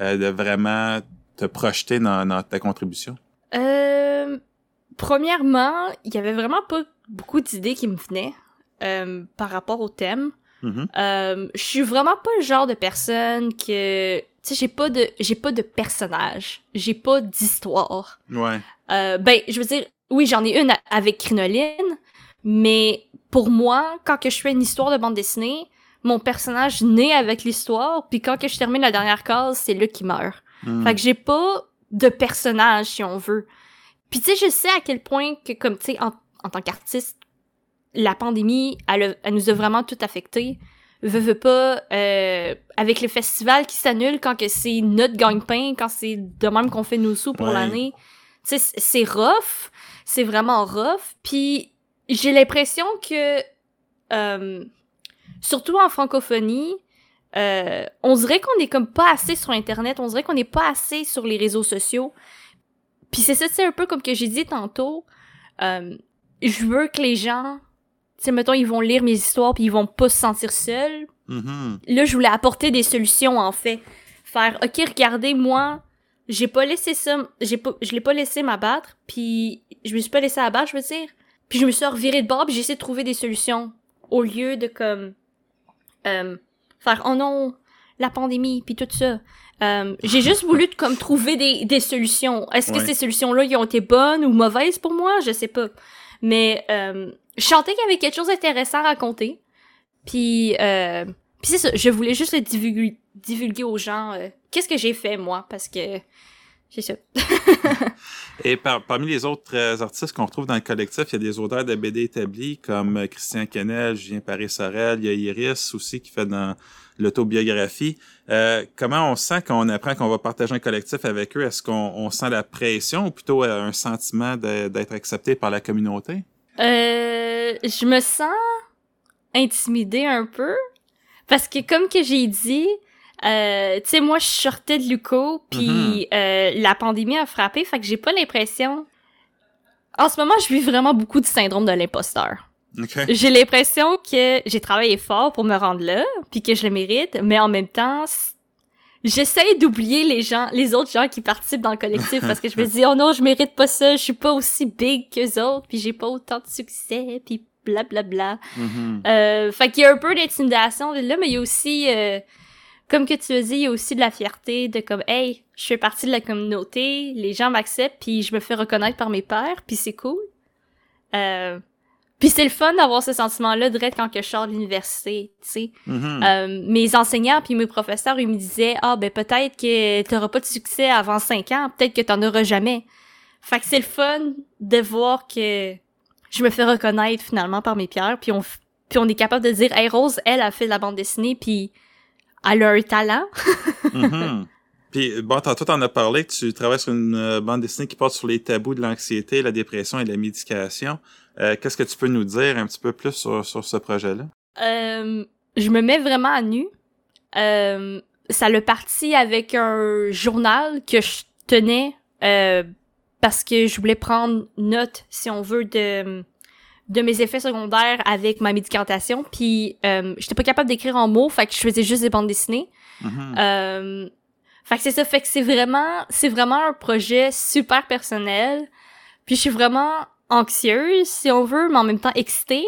euh, 0.00 0.16
de 0.16 0.26
vraiment 0.26 1.00
te 1.36 1.44
projeter 1.44 1.98
dans, 2.00 2.26
dans 2.26 2.42
ta 2.42 2.58
contribution? 2.58 3.16
Euh, 3.54 4.38
premièrement, 4.96 5.88
il 6.04 6.14
y 6.14 6.18
avait 6.18 6.32
vraiment 6.32 6.62
pas 6.66 6.82
beaucoup 7.10 7.42
d'idées 7.42 7.74
qui 7.74 7.86
me 7.86 7.96
venaient 7.96 8.32
euh, 8.82 9.24
par 9.36 9.50
rapport 9.50 9.80
au 9.80 9.90
thème. 9.90 10.32
Mhm. 10.62 10.88
Euh, 10.96 11.48
je 11.54 11.62
suis 11.62 11.82
vraiment 11.82 12.16
pas 12.16 12.30
le 12.38 12.44
genre 12.44 12.66
de 12.66 12.74
personne 12.74 13.54
que 13.54 14.18
tu 14.18 14.24
sais 14.42 14.54
j'ai 14.54 14.68
pas 14.68 14.88
de 14.90 15.08
j'ai 15.18 15.34
pas 15.34 15.52
de 15.52 15.62
personnage, 15.62 16.62
j'ai 16.74 16.94
pas 16.94 17.20
d'histoire. 17.20 18.18
Ouais. 18.30 18.60
Euh, 18.90 19.18
ben, 19.18 19.40
je 19.48 19.58
veux 19.60 19.66
dire, 19.66 19.84
oui, 20.10 20.26
j'en 20.26 20.44
ai 20.44 20.58
une 20.60 20.72
avec 20.90 21.18
Crinoline, 21.18 21.98
mais 22.44 23.04
pour 23.30 23.50
moi, 23.50 23.98
quand 24.04 24.18
que 24.18 24.30
je 24.30 24.40
fais 24.40 24.50
une 24.50 24.62
histoire 24.62 24.90
de 24.90 24.96
bande 24.96 25.14
dessinée, 25.14 25.68
mon 26.02 26.18
personnage 26.18 26.82
naît 26.82 27.12
avec 27.12 27.44
l'histoire, 27.44 28.08
puis 28.08 28.20
quand 28.20 28.38
que 28.38 28.48
je 28.48 28.58
termine 28.58 28.82
la 28.82 28.90
dernière 28.90 29.22
case, 29.22 29.58
c'est 29.58 29.74
là 29.74 29.86
qui 29.86 30.04
meurt. 30.04 30.42
Mhm. 30.64 30.84
Fait 30.84 30.94
que 30.94 31.00
j'ai 31.00 31.14
pas 31.14 31.64
de 31.90 32.08
personnage, 32.08 32.86
si 32.86 33.04
on 33.04 33.18
veut. 33.18 33.46
Puis 34.10 34.20
tu 34.20 34.30
sais, 34.34 34.46
je 34.46 34.50
sais 34.50 34.68
à 34.68 34.80
quel 34.84 35.00
point 35.00 35.34
que, 35.44 35.52
comme 35.52 35.78
tu 35.78 35.92
sais, 35.92 36.02
en, 36.02 36.12
en 36.42 36.48
tant 36.48 36.60
qu'artiste, 36.60 37.16
la 37.94 38.14
pandémie, 38.14 38.78
elle, 38.88 39.02
a- 39.02 39.14
elle 39.22 39.34
nous 39.34 39.50
a 39.50 39.52
vraiment 39.52 39.82
tout 39.82 39.98
affecté. 40.00 40.58
Veux, 41.02 41.18
veux 41.20 41.34
pas, 41.38 41.82
euh, 41.92 42.54
avec 42.76 43.00
le 43.00 43.08
festival 43.08 43.66
qui 43.66 43.76
s'annule 43.76 44.20
quand 44.20 44.36
que 44.38 44.48
c'est 44.48 44.80
notre 44.82 45.14
gagne-pain, 45.16 45.74
quand 45.76 45.88
c'est 45.88 46.16
de 46.16 46.48
même 46.48 46.68
qu'on 46.70 46.82
fait 46.84 46.98
nos 46.98 47.14
sous 47.14 47.32
pour 47.32 47.46
Ouais. 47.48 47.54
l'année. 47.54 47.92
Tu 48.46 48.56
sais, 48.56 48.58
c- 48.58 48.74
c'est 48.76 49.04
rough. 49.10 49.70
C'est 50.04 50.24
vraiment 50.24 50.64
rough. 50.64 51.14
Puis 51.22 51.72
j'ai 52.08 52.32
l'impression 52.32 52.84
que... 53.06 53.40
euh, 54.12 54.64
surtout 55.40 55.78
en 55.78 55.88
francophonie, 55.88 56.74
euh, 57.36 57.86
on 58.02 58.14
dirait 58.16 58.40
qu'on 58.40 58.60
est 58.62 58.66
comme 58.68 58.88
pas 58.92 59.10
assez 59.12 59.36
sur 59.36 59.50
Internet, 59.50 60.00
on 60.00 60.06
dirait 60.08 60.22
qu'on 60.22 60.34
n'est 60.34 60.44
pas 60.44 60.68
assez 60.68 61.04
sur 61.04 61.24
les 61.26 61.36
réseaux 61.38 61.62
sociaux. 61.62 62.12
Puis 63.10 63.22
c'est 63.22 63.34
ça, 63.36 63.46
c'est 63.50 63.64
un 63.64 63.72
peu 63.72 63.86
comme 63.86 64.02
que 64.02 64.12
j'ai 64.14 64.28
dit 64.28 64.44
tantôt. 64.44 65.06
Euh, 65.62 65.96
je 66.42 66.64
veux 66.66 66.88
que 66.88 67.00
les 67.00 67.16
gens, 67.16 67.58
sais, 68.24 68.32
mettons, 68.32 68.52
ils 68.52 68.66
vont 68.66 68.80
lire 68.80 69.02
mes 69.02 69.12
histoires 69.12 69.54
puis 69.54 69.64
ils 69.64 69.72
vont 69.72 69.86
pas 69.86 70.08
se 70.08 70.16
sentir 70.18 70.50
seuls. 70.52 71.06
Mhm. 71.28 71.78
Là, 71.86 72.04
je 72.04 72.12
voulais 72.12 72.28
apporter 72.28 72.70
des 72.70 72.82
solutions, 72.82 73.38
en 73.38 73.52
fait. 73.52 73.80
Faire, 74.24 74.58
OK, 74.62 74.76
regardez, 74.88 75.34
moi, 75.34 75.82
j'ai 76.28 76.48
pas 76.48 76.64
laissé 76.64 76.94
ça, 76.94 77.28
j'ai 77.40 77.56
pas, 77.56 77.72
je 77.82 77.92
l'ai 77.92 78.00
pas 78.00 78.12
laissé 78.12 78.42
m'abattre, 78.42 78.96
puis 79.06 79.62
je 79.84 79.94
me 79.94 80.00
suis 80.00 80.10
pas 80.10 80.20
laissé 80.20 80.40
abattre, 80.40 80.70
je 80.72 80.76
veux 80.76 80.82
dire. 80.82 81.08
Puis 81.48 81.58
je 81.58 81.66
me 81.66 81.70
suis 81.72 81.84
revirée 81.86 82.22
de 82.22 82.28
bord, 82.28 82.46
puis 82.46 82.54
j'ai 82.54 82.60
essayé 82.60 82.76
de 82.76 82.80
trouver 82.80 83.02
des 83.04 83.14
solutions. 83.14 83.72
Au 84.10 84.22
lieu 84.22 84.56
de, 84.56 84.66
comme, 84.68 85.14
euh, 86.06 86.36
faire, 86.78 87.02
oh 87.06 87.14
non, 87.14 87.54
la 87.98 88.10
pandémie, 88.10 88.62
puis 88.64 88.76
tout 88.76 88.86
ça. 88.90 89.20
Euh, 89.62 89.94
j'ai 90.02 90.20
juste 90.22 90.44
voulu, 90.44 90.68
comme, 90.76 90.96
trouver 90.96 91.36
des, 91.36 91.64
des 91.64 91.80
solutions. 91.80 92.48
Est-ce 92.52 92.72
que 92.72 92.78
Ouais. 92.78 92.86
ces 92.86 92.94
solutions-là, 92.94 93.44
ils 93.44 93.56
ont 93.56 93.64
été 93.64 93.80
bonnes 93.80 94.24
ou 94.24 94.32
mauvaises 94.32 94.78
pour 94.78 94.92
moi? 94.94 95.12
Je 95.24 95.32
sais 95.32 95.48
pas. 95.48 95.68
Mais, 96.22 96.64
euh, 96.70 97.12
je 97.36 97.44
sentais 97.44 97.72
qu'il 97.74 97.82
y 97.82 97.86
avait 97.86 97.98
quelque 97.98 98.14
chose 98.16 98.28
d'intéressant 98.28 98.78
à 98.78 98.82
raconter. 98.82 99.40
Puis, 100.06 100.56
euh, 100.60 101.04
puis 101.42 101.52
c'est 101.52 101.58
ça, 101.58 101.70
je 101.74 101.90
voulais 101.90 102.14
juste 102.14 102.32
le 102.32 102.40
divulguer, 102.40 102.96
divulguer 103.14 103.64
aux 103.64 103.78
gens 103.78 104.12
euh, 104.12 104.28
qu'est-ce 104.50 104.68
que 104.68 104.76
j'ai 104.78 104.94
fait, 104.94 105.16
moi, 105.16 105.46
parce 105.48 105.68
que 105.68 105.98
c'est 106.70 106.82
ça. 106.82 106.94
Et 108.44 108.56
par- 108.56 108.84
parmi 108.86 109.06
les 109.08 109.24
autres 109.24 109.54
euh, 109.54 109.78
artistes 109.80 110.12
qu'on 110.14 110.24
retrouve 110.24 110.46
dans 110.46 110.54
le 110.54 110.60
collectif, 110.60 111.04
il 111.08 111.12
y 111.12 111.16
a 111.16 111.18
des 111.18 111.38
auteurs 111.38 111.64
de 111.64 111.74
BD 111.74 112.04
établis 112.04 112.58
comme 112.58 112.96
euh, 112.96 113.06
Christian 113.06 113.46
Kennel, 113.46 113.96
Julien 113.96 114.20
Paris-Sorel, 114.20 115.00
il 115.02 115.06
y 115.06 115.28
a 115.28 115.32
Iris 115.32 115.74
aussi 115.74 116.00
qui 116.00 116.10
fait 116.10 116.26
dans 116.26 116.54
l'autobiographie. 116.98 117.98
Euh, 118.28 118.64
comment 118.76 119.10
on 119.10 119.16
sent 119.16 119.42
qu'on 119.42 119.68
apprend 119.68 119.94
qu'on 119.94 120.08
va 120.08 120.18
partager 120.18 120.54
un 120.54 120.58
collectif 120.58 121.04
avec 121.04 121.36
eux? 121.36 121.42
Est-ce 121.42 121.62
qu'on 121.62 121.72
on 121.96 122.10
sent 122.10 122.30
la 122.30 122.42
pression 122.42 123.06
ou 123.06 123.10
plutôt 123.10 123.42
un 123.42 123.72
sentiment 123.72 124.36
d'être 124.36 124.92
accepté 124.92 125.34
par 125.34 125.50
la 125.50 125.60
communauté? 125.60 126.24
Euh, 126.60 127.54
je 127.62 127.86
me 127.86 128.00
sens 128.00 128.34
intimidée 129.34 130.04
un 130.04 130.26
peu, 130.26 130.54
parce 131.26 131.48
que 131.48 131.60
comme 131.60 131.88
que 131.88 132.02
j'ai 132.02 132.26
dit, 132.26 132.68
euh, 133.24 133.76
tu 133.80 133.88
sais, 133.88 134.00
moi, 134.00 134.18
je 134.18 134.26
sortais 134.26 134.78
de 134.78 134.84
Luco, 134.84 135.42
puis 135.50 136.06
euh, 136.12 136.52
la 136.56 136.74
pandémie 136.74 137.18
a 137.18 137.26
frappé, 137.26 137.64
fait 137.64 137.78
que 137.78 137.86
j'ai 137.86 137.96
pas 137.96 138.12
l'impression... 138.12 138.86
En 139.98 140.08
ce 140.08 140.20
moment, 140.20 140.34
je 140.40 140.54
vis 140.54 140.60
vraiment 140.60 140.94
beaucoup 140.94 141.20
du 141.20 141.28
syndrome 141.28 141.64
de 141.64 141.72
l'imposteur. 141.72 142.48
OK. 142.78 142.98
J'ai 143.08 143.30
l'impression 143.30 143.98
que 143.98 144.40
j'ai 144.46 144.60
travaillé 144.60 144.96
fort 144.96 145.32
pour 145.32 145.44
me 145.44 145.56
rendre 145.56 145.84
là, 145.84 146.04
puis 146.30 146.40
que 146.42 146.54
je 146.54 146.64
le 146.64 146.70
mérite, 146.70 147.18
mais 147.22 147.38
en 147.38 147.48
même 147.48 147.68
temps, 147.68 148.04
j'essaye 149.04 149.58
d'oublier 149.58 150.04
les 150.04 150.22
gens, 150.22 150.48
les 150.52 150.74
autres 150.74 150.90
gens 150.90 151.08
qui 151.08 151.20
participent 151.20 151.62
dans 151.62 151.70
le 151.70 151.76
collectif 151.76 152.20
parce 152.20 152.40
que 152.40 152.48
je 152.48 152.60
me 152.60 152.66
dis 152.66 152.84
oh 152.86 152.94
non, 152.94 153.12
je 153.12 153.22
mérite 153.22 153.54
pas 153.54 153.66
ça, 153.66 153.96
je 153.96 154.02
suis 154.02 154.12
pas 154.12 154.32
aussi 154.32 154.66
big 154.66 155.10
que 155.10 155.40
autres, 155.40 155.66
puis 155.66 155.78
j'ai 155.78 155.92
pas 155.92 156.06
autant 156.06 156.38
de 156.38 156.46
succès, 156.46 157.22
puis 157.24 157.46
blablabla. 157.64 158.38
Mhm. 158.56 159.02
Euh, 159.06 159.52
fait 159.52 159.70
qu'il 159.70 159.82
y 159.82 159.86
a 159.86 159.92
un 159.92 159.98
peu 159.98 160.14
d'intimidation 160.14 160.92
là, 160.92 161.16
mais 161.18 161.28
il 161.28 161.32
y 161.32 161.36
a 161.36 161.40
aussi, 161.40 161.86
euh, 161.88 162.20
comme 162.88 163.06
que 163.06 163.14
tu 163.14 163.32
as 163.32 163.42
dit, 163.42 163.54
il 163.54 163.60
y 163.60 163.66
a 163.66 163.70
aussi 163.70 163.94
de 163.94 164.00
la 164.00 164.10
fierté 164.10 164.68
de 164.68 164.80
comme, 164.80 165.02
hey, 165.06 165.44
je 165.56 165.66
fais 165.66 165.78
partie 165.78 166.06
de 166.06 166.10
la 166.10 166.20
communauté, 166.20 167.12
les 167.14 167.32
gens 167.32 167.50
m'acceptent, 167.50 168.00
puis 168.00 168.22
je 168.22 168.34
me 168.34 168.40
fais 168.40 168.54
reconnaître 168.54 168.96
par 168.96 169.10
mes 169.10 169.22
pairs, 169.22 169.62
puis 169.66 169.76
c'est 169.76 169.92
cool. 169.94 170.20
Euh, 171.14 171.58
puis 172.20 172.28
c'est 172.28 172.44
le 172.44 172.50
fun 172.50 172.74
d'avoir 172.74 173.02
ce 173.02 173.14
sentiment-là 173.14 173.70
direct 173.70 173.96
quand 173.96 174.10
que 174.10 174.20
je 174.20 174.28
sors 174.28 174.46
de 174.46 174.52
l'université, 174.52 175.32
tu 175.42 175.48
sais. 175.48 175.72
Mhm. 175.86 176.22
Euh, 176.22 176.62
mes 176.66 176.94
enseignants 176.94 177.40
puis 177.42 177.54
mes 177.54 177.66
professeurs, 177.66 178.20
ils 178.20 178.28
me 178.28 178.36
disaient, 178.36 178.76
ah 178.82 178.96
ben 178.96 179.10
peut-être 179.10 179.56
que 179.56 180.02
t'auras 180.02 180.28
pas 180.28 180.40
de 180.40 180.44
succès 180.44 180.90
avant 180.90 181.18
cinq 181.18 181.50
ans, 181.50 181.72
peut-être 181.76 181.94
que 181.94 182.02
t'en 182.02 182.22
auras 182.22 182.42
jamais. 182.44 182.84
Fait 183.40 183.58
que 183.58 183.64
c'est 183.64 183.78
le 183.78 183.82
fun 183.82 184.20
de 184.60 184.78
voir 184.82 185.26
que 185.26 185.74
je 186.30 186.44
me 186.44 186.50
fais 186.50 186.64
reconnaître 186.64 187.24
finalement 187.24 187.62
par 187.62 187.74
mes 187.74 187.88
pierres, 187.88 188.18
puis 188.20 188.32
on, 188.32 188.42
puis 188.90 188.98
on 188.98 189.08
est 189.08 189.14
capable 189.14 189.44
de 189.44 189.50
dire, 189.50 189.76
hey 189.76 189.88
Rose, 189.88 190.20
elle 190.26 190.42
a 190.42 190.50
fait 190.50 190.66
de 190.66 190.70
la 190.70 190.78
bande 190.78 190.96
dessinée, 190.96 191.34
puis 191.34 191.72
elle 192.48 192.62
a 192.62 192.70
un 192.70 192.82
talent. 192.82 193.24
Mhm. 193.92 194.46
Puis, 194.90 195.22
bon, 195.22 195.40
tantôt, 195.40 195.64
t'en 195.64 195.80
as 195.82 195.88
parlé 195.88 196.24
que 196.24 196.32
tu 196.32 196.52
travailles 196.52 196.80
sur 196.80 196.92
une 196.92 197.14
euh, 197.14 197.40
bande 197.40 197.60
dessinée 197.60 197.86
qui 197.86 197.96
porte 197.96 198.14
sur 198.14 198.26
les 198.26 198.42
tabous 198.42 198.74
de 198.74 198.80
l'anxiété, 198.80 199.42
la 199.42 199.52
dépression 199.52 200.00
et 200.00 200.04
la 200.04 200.16
médication. 200.16 200.98
Euh, 201.38 201.56
Qu'est-ce 201.60 201.76
que 201.76 201.82
tu 201.82 201.96
peux 201.96 202.08
nous 202.08 202.24
dire 202.24 202.58
un 202.58 202.66
petit 202.66 202.80
peu 202.80 202.92
plus 202.92 203.12
sur, 203.12 203.44
sur 203.44 203.64
ce 203.64 203.76
projet-là? 203.76 204.26
Euh, 204.62 205.24
je 205.56 205.70
me 205.70 205.80
mets 205.80 205.98
vraiment 205.98 206.32
à 206.32 206.42
nu. 206.42 206.66
Euh, 207.36 208.00
ça 208.28 208.48
le 208.48 208.60
parti 208.60 209.14
avec 209.14 209.54
un 209.54 210.10
journal 210.10 210.84
que 210.84 211.00
je 211.00 211.22
tenais 211.46 211.94
euh, 212.22 212.64
parce 213.20 213.44
que 213.44 213.66
je 213.66 213.80
voulais 213.80 213.94
prendre 213.94 214.46
note, 214.56 215.04
si 215.10 215.30
on 215.30 215.42
veut, 215.42 215.64
de 215.64 216.24
de 216.88 217.02
mes 217.02 217.22
effets 217.22 217.38
secondaires 217.38 218.02
avec 218.04 218.40
ma 218.40 218.52
médicantation. 218.52 219.24
Puis 219.30 219.76
euh, 219.86 220.14
j'étais 220.18 220.34
pas 220.34 220.42
capable 220.42 220.68
d'écrire 220.68 220.96
en 220.96 221.06
mots, 221.06 221.28
fait 221.28 221.46
que 221.46 221.54
je 221.54 221.58
faisais 221.58 221.84
juste 221.84 222.02
des 222.02 222.10
bandes 222.10 222.26
dessinées. 222.26 222.68
Mhm. 223.00 223.34
Euh, 223.38 224.08
fait 224.64 224.76
que 224.76 224.82
c'est 224.82 224.90
ça, 224.92 225.04
fait 225.04 225.20
que 225.20 225.26
c'est 225.28 225.42
vraiment, 225.42 226.04
c'est 226.08 226.28
vraiment 226.28 226.64
un 226.68 226.72
projet 226.72 227.30
super 227.32 227.86
personnel. 227.86 228.68
Puis 229.26 229.36
je 229.36 229.40
suis 229.42 229.50
vraiment 229.50 229.92
anxieuse, 230.28 231.08
si 231.08 231.30
on 231.30 231.44
veut, 231.44 231.68
mais 231.68 231.76
en 231.78 231.84
même 231.84 232.00
temps 232.00 232.12
excitée, 232.14 232.64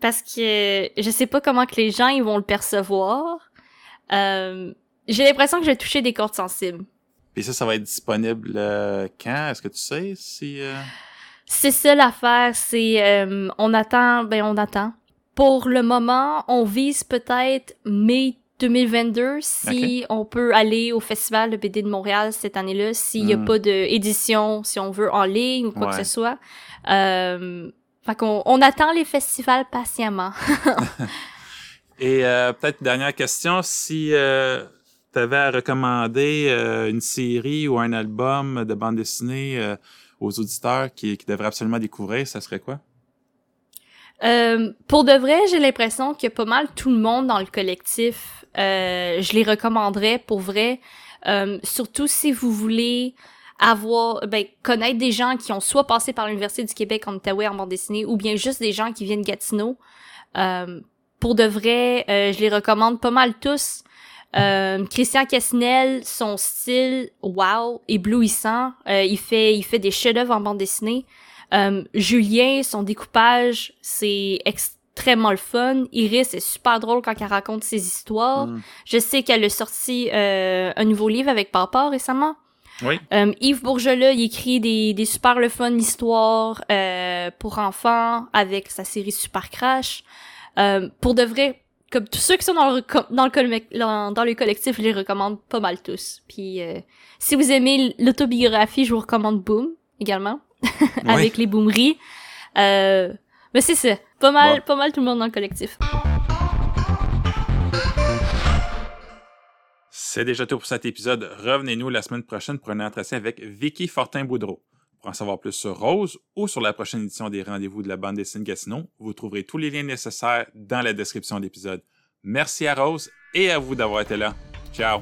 parce 0.00 0.22
que 0.22 0.88
je 0.96 1.10
sais 1.10 1.26
pas 1.26 1.40
comment 1.40 1.66
que 1.66 1.76
les 1.76 1.90
gens 1.90 2.08
ils 2.08 2.22
vont 2.22 2.36
le 2.36 2.42
percevoir. 2.42 3.50
Euh, 4.12 4.72
j'ai 5.06 5.24
l'impression 5.24 5.58
que 5.58 5.64
je 5.64 5.70
vais 5.70 5.76
toucher 5.76 6.02
des 6.02 6.12
cordes 6.12 6.34
sensibles. 6.34 6.84
Puis 7.34 7.44
ça, 7.44 7.52
ça 7.52 7.64
va 7.64 7.76
être 7.76 7.82
disponible 7.82 8.52
euh, 8.56 9.08
quand? 9.20 9.50
Est-ce 9.50 9.62
que 9.62 9.68
tu 9.68 9.78
sais 9.78 10.12
si... 10.16 10.60
euh, 10.60 10.74
C'est 11.46 11.70
ça 11.70 11.94
l'affaire, 11.94 12.54
c'est 12.54 13.02
euh, 13.02 13.48
on 13.58 13.72
attend, 13.74 14.24
ben 14.24 14.42
on 14.42 14.56
attend. 14.56 14.92
Pour 15.34 15.68
le 15.68 15.82
moment, 15.82 16.44
on 16.48 16.64
vise 16.64 17.04
peut-être 17.04 17.76
mai 17.84 18.38
2022 18.58 19.38
si 19.40 20.04
on 20.08 20.24
peut 20.24 20.54
aller 20.54 20.92
au 20.92 21.00
festival 21.00 21.50
de 21.50 21.56
BD 21.56 21.82
de 21.82 21.88
Montréal 21.88 22.32
cette 22.32 22.56
année-là, 22.56 22.92
s'il 22.94 23.28
y 23.28 23.32
a 23.32 23.36
Mm. 23.36 23.44
pas 23.44 23.58
d'édition, 23.58 24.62
si 24.64 24.78
on 24.80 24.90
veut, 24.90 25.12
en 25.12 25.24
ligne 25.24 25.66
ou 25.66 25.72
quoi 25.72 25.88
Ouais. 25.88 25.96
que 25.98 26.04
ce 26.04 26.10
soit. 26.10 26.38
Euh, 26.90 27.70
fait 28.04 28.14
qu'on 28.16 28.42
on 28.46 28.60
attend 28.62 28.92
les 28.92 29.04
festivals 29.04 29.66
patiemment. 29.70 30.32
Et 32.00 32.24
euh, 32.24 32.52
peut-être 32.52 32.82
dernière 32.82 33.14
question, 33.14 33.60
si 33.62 34.10
euh, 34.12 34.64
tu 35.12 35.18
avais 35.18 35.36
à 35.36 35.50
recommander 35.50 36.46
euh, 36.48 36.88
une 36.88 37.00
série 37.00 37.66
ou 37.66 37.78
un 37.78 37.92
album 37.92 38.64
de 38.64 38.74
bande 38.74 38.96
dessinée 38.96 39.58
euh, 39.58 39.76
aux 40.20 40.38
auditeurs 40.38 40.94
qui, 40.94 41.16
qui 41.16 41.26
devraient 41.26 41.46
absolument 41.48 41.78
découvrir, 41.80 42.26
ça 42.26 42.40
serait 42.40 42.60
quoi? 42.60 42.78
Euh, 44.24 44.72
pour 44.88 45.04
de 45.04 45.12
vrai, 45.12 45.38
j'ai 45.50 45.58
l'impression 45.60 46.12
que 46.14 46.26
pas 46.26 46.44
mal 46.44 46.66
tout 46.74 46.90
le 46.90 46.96
monde 46.98 47.26
dans 47.28 47.38
le 47.38 47.46
collectif, 47.46 48.44
euh, 48.58 49.22
je 49.22 49.32
les 49.32 49.44
recommanderais 49.44 50.18
pour 50.18 50.40
vrai. 50.40 50.80
Euh, 51.26 51.58
surtout 51.62 52.06
si 52.06 52.32
vous 52.32 52.52
voulez 52.52 53.14
avoir, 53.58 54.26
ben, 54.26 54.44
connaître 54.62 54.98
des 54.98 55.12
gens 55.12 55.36
qui 55.36 55.52
ont 55.52 55.60
soit 55.60 55.86
passé 55.86 56.12
par 56.12 56.28
l'Université 56.28 56.64
du 56.64 56.74
Québec 56.74 57.08
en 57.08 57.14
Outaouais 57.14 57.48
en 57.48 57.54
bande 57.54 57.68
dessinée, 57.68 58.04
ou 58.04 58.16
bien 58.16 58.36
juste 58.36 58.60
des 58.60 58.72
gens 58.72 58.92
qui 58.92 59.04
viennent 59.04 59.22
de 59.22 59.26
Gatineau. 59.26 59.76
Euh, 60.36 60.80
pour 61.18 61.34
de 61.34 61.44
vrai, 61.44 62.04
euh, 62.08 62.32
je 62.32 62.38
les 62.38 62.48
recommande 62.48 63.00
pas 63.00 63.10
mal 63.10 63.34
tous. 63.34 63.82
Christian 64.90 65.24
Cassinel, 65.24 66.04
son 66.04 66.36
style, 66.36 67.10
wow, 67.22 67.80
éblouissant. 67.88 68.72
Il 68.86 69.18
fait, 69.18 69.56
il 69.56 69.62
fait 69.64 69.78
des 69.78 69.90
chefs-d'œuvre 69.90 70.34
en 70.34 70.40
bande 70.40 70.58
dessinée. 70.58 71.06
Julien, 71.94 72.62
son 72.62 72.82
découpage, 72.82 73.72
c'est 73.80 74.38
extrêmement 74.44 74.77
le 75.06 75.36
fun. 75.36 75.84
Iris 75.92 76.34
est 76.34 76.40
super 76.40 76.80
drôle 76.80 77.02
quand 77.02 77.14
elle 77.20 77.26
raconte 77.26 77.64
ses 77.64 77.86
histoires. 77.86 78.46
Mm. 78.46 78.62
Je 78.84 78.98
sais 78.98 79.22
qu'elle 79.22 79.44
a 79.44 79.48
sorti 79.48 80.08
euh, 80.12 80.72
un 80.76 80.84
nouveau 80.84 81.08
livre 81.08 81.28
avec 81.28 81.50
Papa 81.50 81.88
récemment. 81.88 82.36
Oui. 82.82 83.00
Euh, 83.12 83.32
Yves 83.40 83.62
Bourgelat, 83.62 84.12
il 84.12 84.22
écrit 84.22 84.60
des, 84.60 84.94
des 84.94 85.04
super 85.04 85.38
le 85.38 85.48
fun 85.48 85.72
histoires 85.72 86.62
euh, 86.70 87.30
pour 87.38 87.58
enfants 87.58 88.26
avec 88.32 88.70
sa 88.70 88.84
série 88.84 89.12
Super 89.12 89.50
Crash. 89.50 90.04
Euh, 90.58 90.88
pour 91.00 91.14
de 91.14 91.22
vrai, 91.22 91.60
comme 91.90 92.06
tous 92.08 92.18
ceux 92.18 92.36
qui 92.36 92.44
sont 92.44 92.54
dans 92.54 92.70
le, 92.70 92.84
dans 93.10 93.26
le, 93.26 94.12
dans 94.12 94.24
le 94.24 94.34
collectif, 94.34 94.76
je 94.76 94.82
les 94.82 94.92
recommande 94.92 95.40
pas 95.48 95.60
mal 95.60 95.80
tous. 95.80 96.22
Puis 96.28 96.60
euh, 96.62 96.80
si 97.18 97.34
vous 97.34 97.50
aimez 97.50 97.94
l'autobiographie, 97.98 98.84
je 98.84 98.94
vous 98.94 99.00
recommande 99.00 99.42
Boom 99.42 99.70
également 100.00 100.40
avec 101.06 101.36
les 101.36 101.46
boomeries. 101.46 101.96
Euh, 102.56 103.12
mais 103.54 103.60
c'est 103.60 103.74
ça, 103.74 103.96
pas 104.20 104.30
mal, 104.32 104.58
Bon. 104.58 104.64
pas 104.66 104.76
mal 104.76 104.92
tout 104.92 105.00
le 105.00 105.06
monde 105.06 105.18
dans 105.18 105.26
le 105.26 105.30
collectif. 105.30 105.78
C'est 109.90 110.24
déjà 110.24 110.46
tout 110.46 110.56
pour 110.58 110.66
cet 110.66 110.84
épisode. 110.84 111.28
Revenez-nous 111.38 111.88
la 111.90 112.02
semaine 112.02 112.22
prochaine 112.22 112.58
pour 112.58 112.70
un 112.70 112.80
entretien 112.80 113.18
avec 113.18 113.40
Vicky 113.40 113.88
Fortin-Boudreau. 113.88 114.62
Pour 115.00 115.10
en 115.10 115.12
savoir 115.12 115.38
plus 115.38 115.52
sur 115.52 115.78
Rose 115.78 116.18
ou 116.34 116.48
sur 116.48 116.60
la 116.60 116.72
prochaine 116.72 117.02
édition 117.02 117.28
des 117.30 117.42
Rendez-vous 117.42 117.82
de 117.82 117.88
la 117.88 117.96
bande 117.96 118.16
dessinée 118.16 118.44
Gatineau, 118.44 118.90
vous 118.98 119.12
trouverez 119.12 119.44
tous 119.44 119.58
les 119.58 119.70
liens 119.70 119.84
nécessaires 119.84 120.46
dans 120.54 120.80
la 120.82 120.92
description 120.92 121.36
de 121.38 121.44
l'épisode. 121.44 121.82
Merci 122.24 122.66
à 122.66 122.74
Rose 122.74 123.10
et 123.34 123.50
à 123.50 123.58
vous 123.58 123.74
d'avoir 123.76 124.00
été 124.00 124.16
là. 124.16 124.34
Ciao! 124.72 124.98